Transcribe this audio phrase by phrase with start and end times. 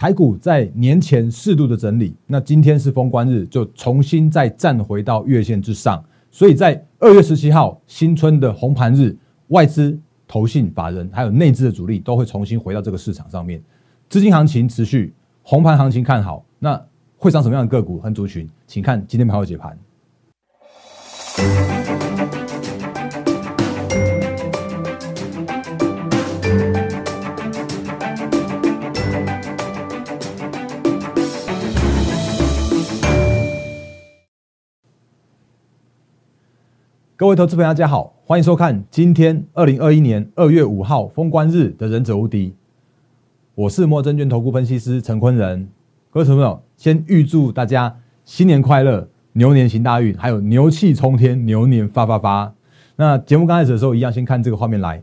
[0.00, 6.02] 台股在年前适度的整理，那今天是封关日，就重新再站回到月线之上。
[6.30, 9.14] 所以在二月十七号新春的红盘日，
[9.48, 13.62] 外资、投信、法人还有内资的主力都会重新回到这个市场上面，
[14.08, 16.42] 资金行情持续，红盘行情看好。
[16.58, 16.82] 那
[17.18, 18.48] 会涨什么样的个股和族群？
[18.66, 19.78] 请看今天盘后解盘。
[37.20, 42.54] 各位投资朋友，大家好，欢迎收看今天二零二一年二月五号封关日的忍者无敌。
[43.54, 45.68] 我是莫证券投顾分析师陈坤仁。
[46.08, 52.54] 各位朋友，先预祝大家新年快乐，牛年行大运，还有牛气冲天，牛年发发发。
[52.96, 55.02] 那节目刚开始的时候，一样先看这个画面来。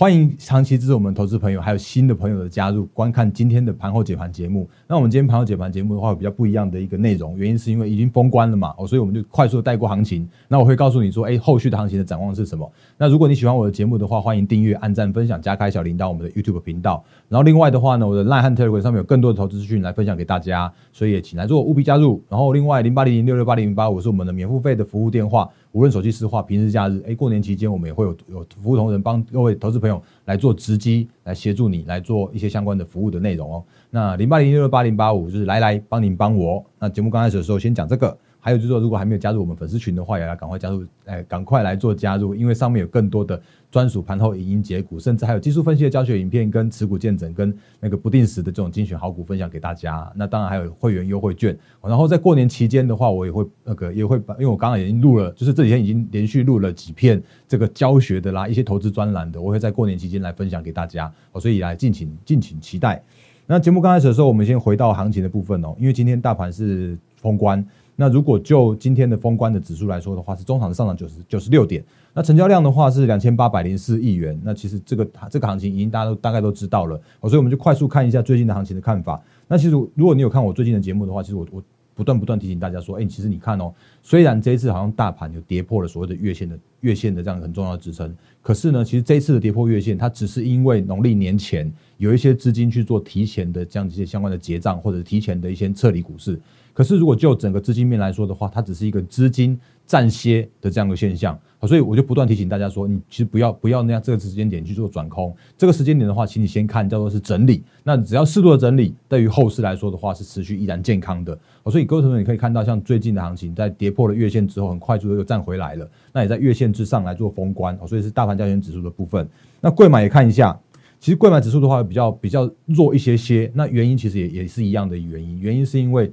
[0.00, 4.70] 欢迎长期支持我们投资朋友，还有新的朋友的加入，观看今天的盘后解盘节目。
[4.86, 10.24] 那我们今天盘后解盘节目的话，比较不一样的一个内容，原因是因为已经封关了嘛，哦，所以我们就快速的带过行情。
[10.46, 12.70] 那我会告诉你说，哎，后续的行情的展望是什么？
[12.96, 17.02] 那如果你喜欢我的节目的话，欢迎订阅、按赞、分享、加开小铃铛，我们的 YouTube 频道。
[17.28, 22.22] 然后另外的话呢，我的 Line 和 Telegram 上面有更多的投资资讯来分享给大家，所以也请来做务必加入。
[22.28, 25.50] 然后另外零八零零六六八零零八五是我们的免付费的服务电话。
[25.72, 33.64] 无论手机实话，平日假日，哎，过年期间我们也会有有服务同仁帮各位投资朋友来做直击，来协助你来做一些相关的服务的内容哦。
[33.90, 36.64] 那零八零六六八零八五就是来来帮您帮我。
[36.78, 38.16] 那节目刚开始的时候先讲这个。
[38.40, 50.10] 还有就是说，如果还没有加入我们粉丝群的话，也要赶快加入，哎，赶快来做加入，因为上面有更多的专属盘后影音解股，甚至还有技术分析的教学影片、跟持股见证、跟那个不定时的这种精选好股分享给大家。
[50.14, 51.56] 那当然还有会员优惠券。
[51.82, 61.12] 然后在过年期间的话，我也会那个也会把，因为我刚刚已经录了，就是这几天已经连续录了几片这个教学的啦，一些投资专栏的，我会在过年期间来分享给大家。
[61.40, 63.02] 所以来敬请敬请期待。
[63.46, 67.64] 那节目刚开始的时候，我们先回到行情的部分哦，因为今天大盘是封关。
[68.00, 74.40] 那如果就今天的封关的指数来说的话，是中场上涨九十九十六点，那成交量的话是两千八百零四亿元。
[74.44, 79.20] 那其实这个这个行情已经大家都大概都知道了，所以我们就快速看一下最近的行情的看法。
[79.48, 81.60] 那其实如果你有看我最近的节目的话，其实我我
[81.92, 96.40] 不断不断提醒大家说，哎，其实你看哦，虽然这一次好像大盘有跌破了所谓的月线的月线的这样很重要的支撑，可是呢，其实这一次的跌破月线，它只是因为农历年前有一些资金去做提前的这样一些相关的结账，或者提前的一些撤离股市。
[96.78, 105.34] 可是，如果就整个资金面来说的话，它只是一个资金暂歇的这样的现象，所以我就不断提醒大家说，你其实不要不要那样这个时间点去做转空。
[105.56, 107.64] 这个时间点的话，请你先看叫做是整理。
[107.82, 111.36] 那只要适度的整理，对于后市来说的话，是持续依然健康的。
[111.66, 115.90] 所以各位同学，你可以看到，像最近的行情，在跌破了月线之后，很快速的又站回来了。
[116.12, 119.28] 那也在月线之上来做封关，所以是大盘交易指数的部分。
[119.60, 120.56] 那贵买也看一下，
[121.00, 123.50] 其实贵买指数的话比较比较弱一些些。
[123.52, 126.08] 那原因其实也也是一样的原因，原因是因为。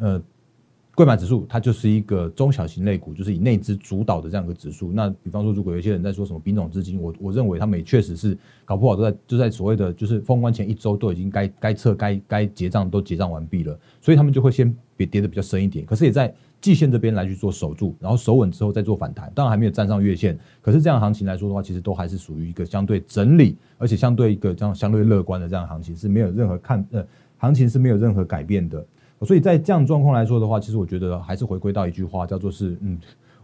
[0.00, 0.20] 呃，
[0.94, 4.90] 贵买指数它就是一个中小型类股，就是以内资主导的这样一个指数。
[4.92, 15.86] 那比方说，如果有一些人在说什么品种资金，我我认为他们也确实是搞不好都在就在所谓的就是封关前一周都已经该该撤该该结账都结账完毕了，所以他们就会先别跌的比较深一点。
[15.86, 19.32] 可是也在季线这边来去做守住，然后守稳之后再做反弹。
[19.34, 27.06] 当然还没有站上月线，可是这样行情来说的话，其实都还是属于一个相对整理，而且相对一个这样相对乐观的这样行情是没有任何看呃
[27.38, 28.84] 行情是没有任何改变的。
[29.26, 32.98] 所以在这样状况来说的话，其实我觉得还是回归到一句话，叫做是，嗯，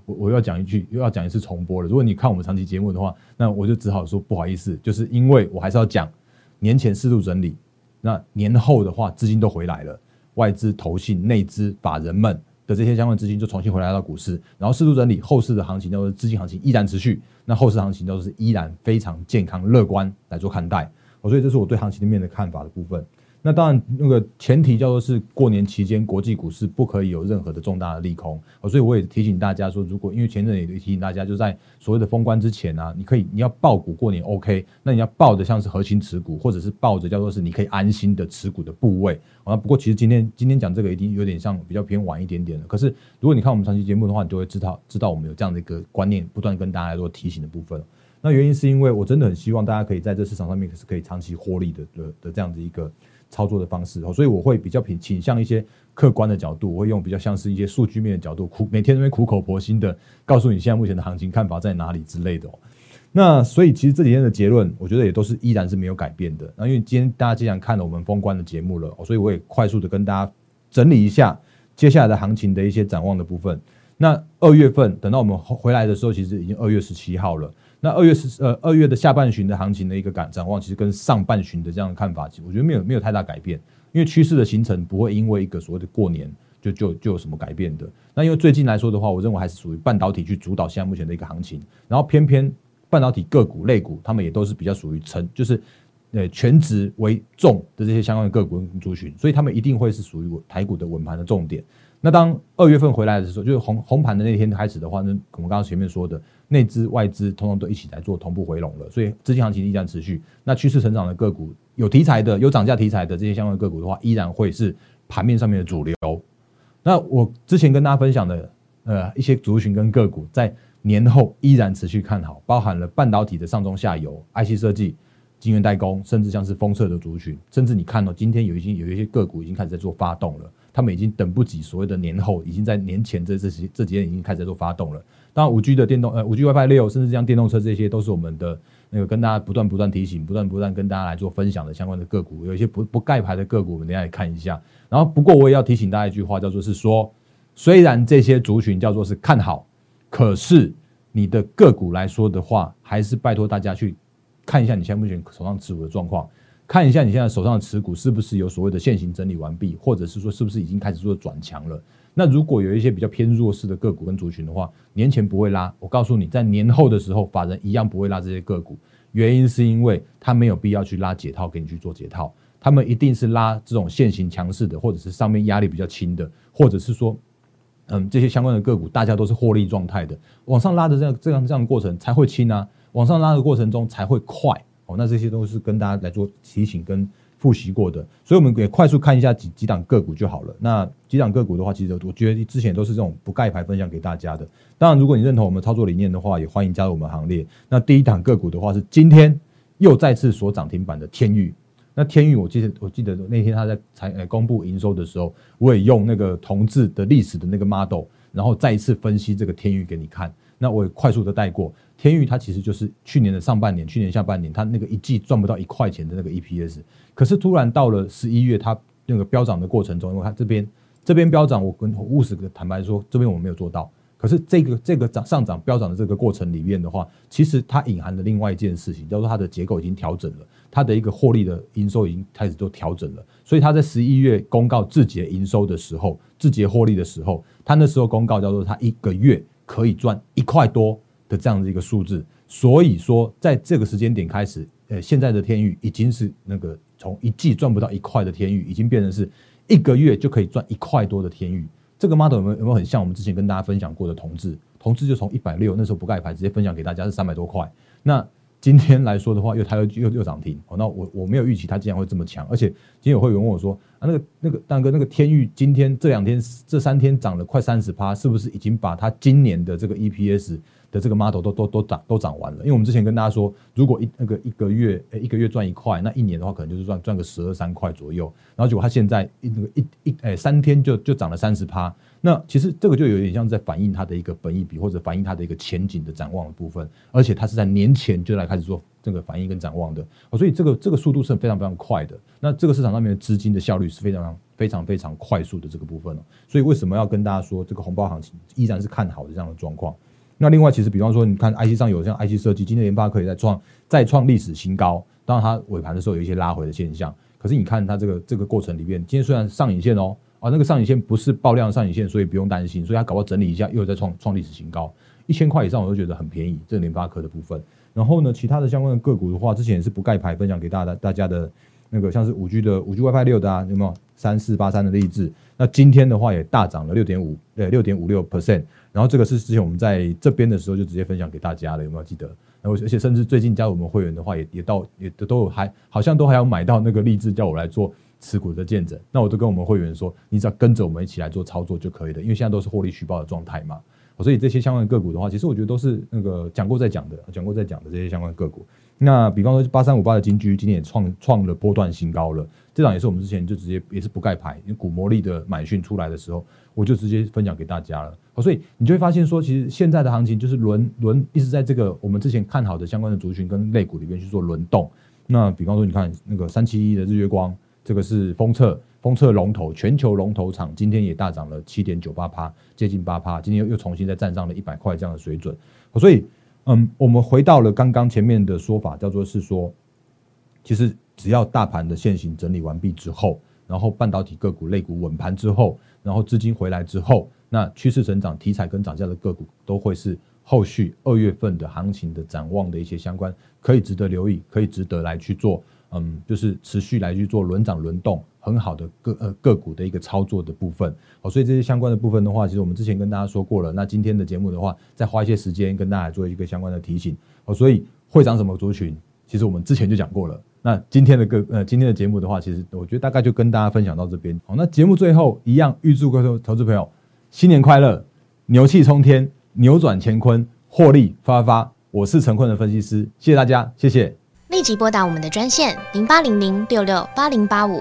[0.07, 1.89] 我我要讲一句，又要讲一次重播了。
[1.89, 6.11] 如果你看我们长期节目的话，那我就只好说不好意思，就是因为我还是要讲，
[6.59, 7.55] 年前适度整理，
[8.01, 10.01] 那年后的话资金都回来了，
[10.35, 20.91] 外资、投信、内资、法人们的这些相关资金就重新回来到股市，然后适度整理，后市的行情都是资金行情依然持续，那后市行情都是依然非常健康乐观来做看待。
[21.23, 23.05] 所以这是我对行情面的看法的部分。
[23.47, 39.57] 那当然，那个前提叫做是过年期间国际股市不可以有任何的重大的利空，所以我也提醒大家说，如果因为前阵也提醒大家，就在所谓的封关之前啊，你可以你要报股过年 OK，那你要报的像是核心持股，或者是抱着叫做是你可以安心的持股的部位啊。
[39.57, 42.67] 不过其实今天今天讲这个已经有点像比较偏晚一点点了。
[42.67, 42.89] 可是
[43.21, 47.81] 如果你看我们长期节目的话，你就会知道知道我们有这样的一个观念，不断跟大家做提醒的部分。
[48.21, 52.91] 那原因是因为我真的很希望大家可以在这市场上面是可以长期获利的的的这样的一个。
[53.31, 55.65] 操作的方式哦，所以我会比较偏倾向一些
[55.95, 62.59] 客观的角度，我会用比较像是一些数据面的角度，苦每天那边苦口婆心的告诉你现在目前的行情看法在哪里之类的哦。
[63.13, 66.53] 那所以其实这几天的结论，我觉得也都是依然是没有改变的。
[66.57, 70.33] 那因为今天大家既然看了我们封关的节目了，所以我也快速的跟大家
[70.71, 71.39] 整理一下
[71.75, 73.59] 接下来的行情的一些展望的部分。
[73.97, 77.51] 那二月份等到我们回来的时候，其实已经二月十七号了。
[77.87, 83.61] 那二月是呃二月的下半旬的行情的一个感展望，其实跟上半旬的这样的看法，其实我觉得没有没有太大改变。
[83.93, 86.29] 因为趋势的形成不会因为一个所谓的过年
[86.61, 87.89] 就就就有什么改变的。
[88.13, 92.53] 那因为最近来说的话，我认为还是属于半导体去主导现在目前的一个行情，然后偏偏
[92.91, 95.63] 半导体个股、类股，他们也都是比较属于成就是
[96.11, 101.63] 呃全职为重的这些相关的个股族群，所以他们一定会是属于台股的稳盘的重点。
[102.01, 110.23] 那当二月份回来的时候，就是红红盘的那天开始的话，那我们刚刚前面说的内资外资通通都一起来做同步回笼了，所以资金行情依然持续。
[110.45, 114.77] 那趋势成长的个股，有题材的、有涨价题材的这些相关个股的话，依然会是
[115.09, 115.95] 盘面上面的主流。
[116.83, 118.51] 那我之前跟大家分享的
[118.85, 124.95] 呃一些族群跟个股，在年后依然持续看好，包含了半导体的上中下游、IC 设计、
[125.41, 130.51] 晶圆代工，甚至像是封测的族群，甚至你看到今天有一些有一些个股已经开始在做发动了。
[130.77, 135.03] 他们已经等不及所谓的年后，已经在年前这这些这几天已经开始做发动了。
[135.33, 142.45] 当然，五 G 的电动呃五 G WiFi 六，甚至像电动车，这些都是我们的那个跟大家不断不断提醒、不断不断跟大家来做分享的相关的个股。
[142.45, 144.61] 有一些不不盖牌的个股，我们等下来看一下。
[144.91, 147.11] 然后，不过我也要提醒大家一句话，叫做是说，
[147.55, 149.67] 虽然这些族群叫做是看好，
[150.11, 150.71] 可是
[151.11, 153.97] 你的个股来说的话，还是拜托大家去
[154.45, 156.29] 看一下你现在目前手上持股的状况。
[156.67, 161.81] 看一下你现在手上的持股是不是有所谓的现行整理完毕，或者是说是不是已经开始做转强了？
[162.13, 168.77] 那如果有一些比较偏弱势的个股跟族群的话，年前不会拉，我告诉你，在年后的时候，法人一样不会拉这些个股。
[169.13, 177.17] 原因是因为他没有必要去拉解套给你去做解套，他们一定是拉这种现行强势的，或者是上面压力比较轻的，或者是说，
[177.87, 184.51] 嗯，这些相关的个股大家都是获利状态的，往上拉的这样这样这样的过程才会轻啊，往上拉的过程中才会快。
[184.87, 190.57] 哦，那这些都是跟大家来做提醒跟复习过的，所以我们也快速看一下几几档个股就好了。
[190.59, 194.49] 那几档个股的话，其实我觉得之前都是这种不盖牌分享给大家的。
[194.79, 197.47] 当然，如果你认同我们操作理念的话，也欢迎加入我们行列。
[197.69, 199.39] 那第一档个股的话是今天
[199.79, 201.53] 又再次锁涨停板的天域。
[201.95, 210.33] 那天域，我记得我记得那天他在才公布营收的时候，我也用那个同志的历史的那个 model，然后再一次分析这个天域给你看。
[210.59, 211.73] 那我也快速的带过。
[211.97, 216.81] 天域它其实就是去年的上半年，去年下半年它那个一季赚不到一块钱的那个 EPS，
[217.15, 220.67] 可是突然到了十一月，它那个飙涨的过程中，因为它这边
[221.05, 223.91] 这边飙涨，我跟务实的坦白说，这边我们没有做到。
[224.19, 233.25] 可是这个这个涨上涨飙涨的这个过程里面的话，其实它隐含的另外一件事情，叫做它的结构已经调整了，它的一个获利的营收已经开始做调整了。
[233.45, 240.99] 所以它在十一月公告自节营收的时候，自节获利的时候，它那时候公告叫做它一个月可以赚一块多。
[241.29, 249.29] 的这样的一个数字，所以说在这个时间点开始，呃，现在的天域已经是那个从一季赚不到一块的天域，已经变成是
[249.67, 251.67] 一个月就可以赚一块多的天域。
[251.99, 254.57] 这个 model 有没有有没有很像我们之前跟大家分享过的同志？
[254.79, 257.69] 同志就从一百六那时候不盖牌，直接分享给大家是三百多块。
[258.05, 258.25] 那
[258.67, 270.59] 今天来说的话，又它又又又涨停，哦，那我我没有预期它竟然会这么强，而且今天有会员问我说啊，那个那个大哥，那个天域今天这两天这三天涨了快三十趴，是不是已经把它今年的这个 EPS？
[270.91, 278.33] 的这个 model 都都都涨都涨完了，因为我们之前跟大家说，如果一那个一个月诶一个月赚一块，那一年的话可能就是赚赚个十二三块左右。
[278.55, 292.19] 然后结果它现在一那个一一诶三天就就涨了三十趴，那其实这个就有点像在反映它的一个本益比或者反映它的一个前景的展望的部分，而且它是在年前就来开始做这个反应跟展望的，所以这个这个速度是非常非常快的。
[292.41, 296.17] 那这个市场上面的资金的效率是非常非常非常快速的这个部分
[296.49, 299.95] 所以为什么要跟大家说这个红包行情依然是看好的这样的状况？
[300.39, 305.03] 那另外，其实比方说，你看 IC 上有像 IC 设计，今天联发科也在创再创历史新高。
[305.25, 307.15] 当然，它尾盘的时候有一些拉回的现象。
[307.39, 312.85] 可是你看它这个这个过程里面，今天虽然上影线哦，啊那个上影线不是爆量上影线，所以不用担心。
[312.85, 314.93] 所以它搞不好整理一下，又在创创历史新高，
[315.27, 316.61] 一千块以上我都觉得很便宜。
[316.67, 317.63] 这联发科的部分，
[317.95, 321.51] 然后呢，其他的相关的个股的话，之前也是不盖牌分享给大家大家的
[321.89, 325.31] 那个，像是五 G 的五 G WiFi 六的啊，有没有三四八三的例子？
[325.57, 328.65] 那今天的话也大涨了六点五，呃，六点五六 percent。
[328.93, 332.27] 然后这个是之前我们在这边的时候就直接分享给大家了，有没有记得？
[332.63, 338.99] 然后而且甚至最近加入我们会员的话，也也到也都有还好像都还要买到那个励志叫我来做持股的见证。
[339.13, 343.79] 那我都跟我们会员说，你只要跟着我们一起来做操作就可以了，因为现在都是获利虚报的状态嘛。
[344.19, 348.67] 所以这些相关的个股的话，其实我觉得都是那个讲过再讲的，讲过再讲的这些相关个股。
[348.97, 358.15] 那比方说八三五八的金居今天也创创了波段新高了，这档也是我们之前就直接也是不盖牌，因为股魔力的买讯出来的时候，我就直接分享给大家了。
[358.43, 364.91] 所以你就会发现说，其实现在的行情就是轮轮一直在这个我们之前看好的相关的族群跟类股里面去做轮动。
[365.27, 375.57] 那比方说，你看那个三七一的日月光，这个是封测封测龙头，全球龙头厂，今天也大涨了七点九八趴，接近八趴，今天又又重新再站上了一百块这样的水准。
[375.95, 376.27] 所以。
[376.69, 379.73] 嗯，我们回到了刚刚前面的说法，叫做是说，
[380.65, 400.95] 其实只要大盘的现形整理完毕之后，然后半导体个股、类股稳盘之后，然后资金回来之后，那趋势成长、题材跟涨价的个股都会是后续二月份的行情的展望的一些相关，可以值得留意，可以值得来去做，嗯，就是持续来去做轮涨轮动很好的个呃个股的一个操作的部分。
[401.21, 403.73] 好，所以这些相关的部分的话，其实我们之前跟大家说过了。
[403.73, 407.17] 那今天的节目的话，再花一些时间跟大家做一个相关的提醒。
[407.45, 408.97] 好，所以会长什么族群，
[409.27, 410.41] 其实我们之前就讲过了。
[410.67, 414.37] 那今天的个呃今天的节目的话，其实我觉得大概就跟大家分享到这边。
[414.45, 416.91] 好，那节目最后一样，预祝各位投资朋友
[417.31, 418.05] 新年快乐，
[418.47, 421.71] 牛气冲天，扭转乾坤，获利发发。
[421.93, 424.13] 我是陈坤的分析师，谢谢大家，谢谢。
[424.49, 427.81] 立即拨打我们的专线零八零零六六八零八五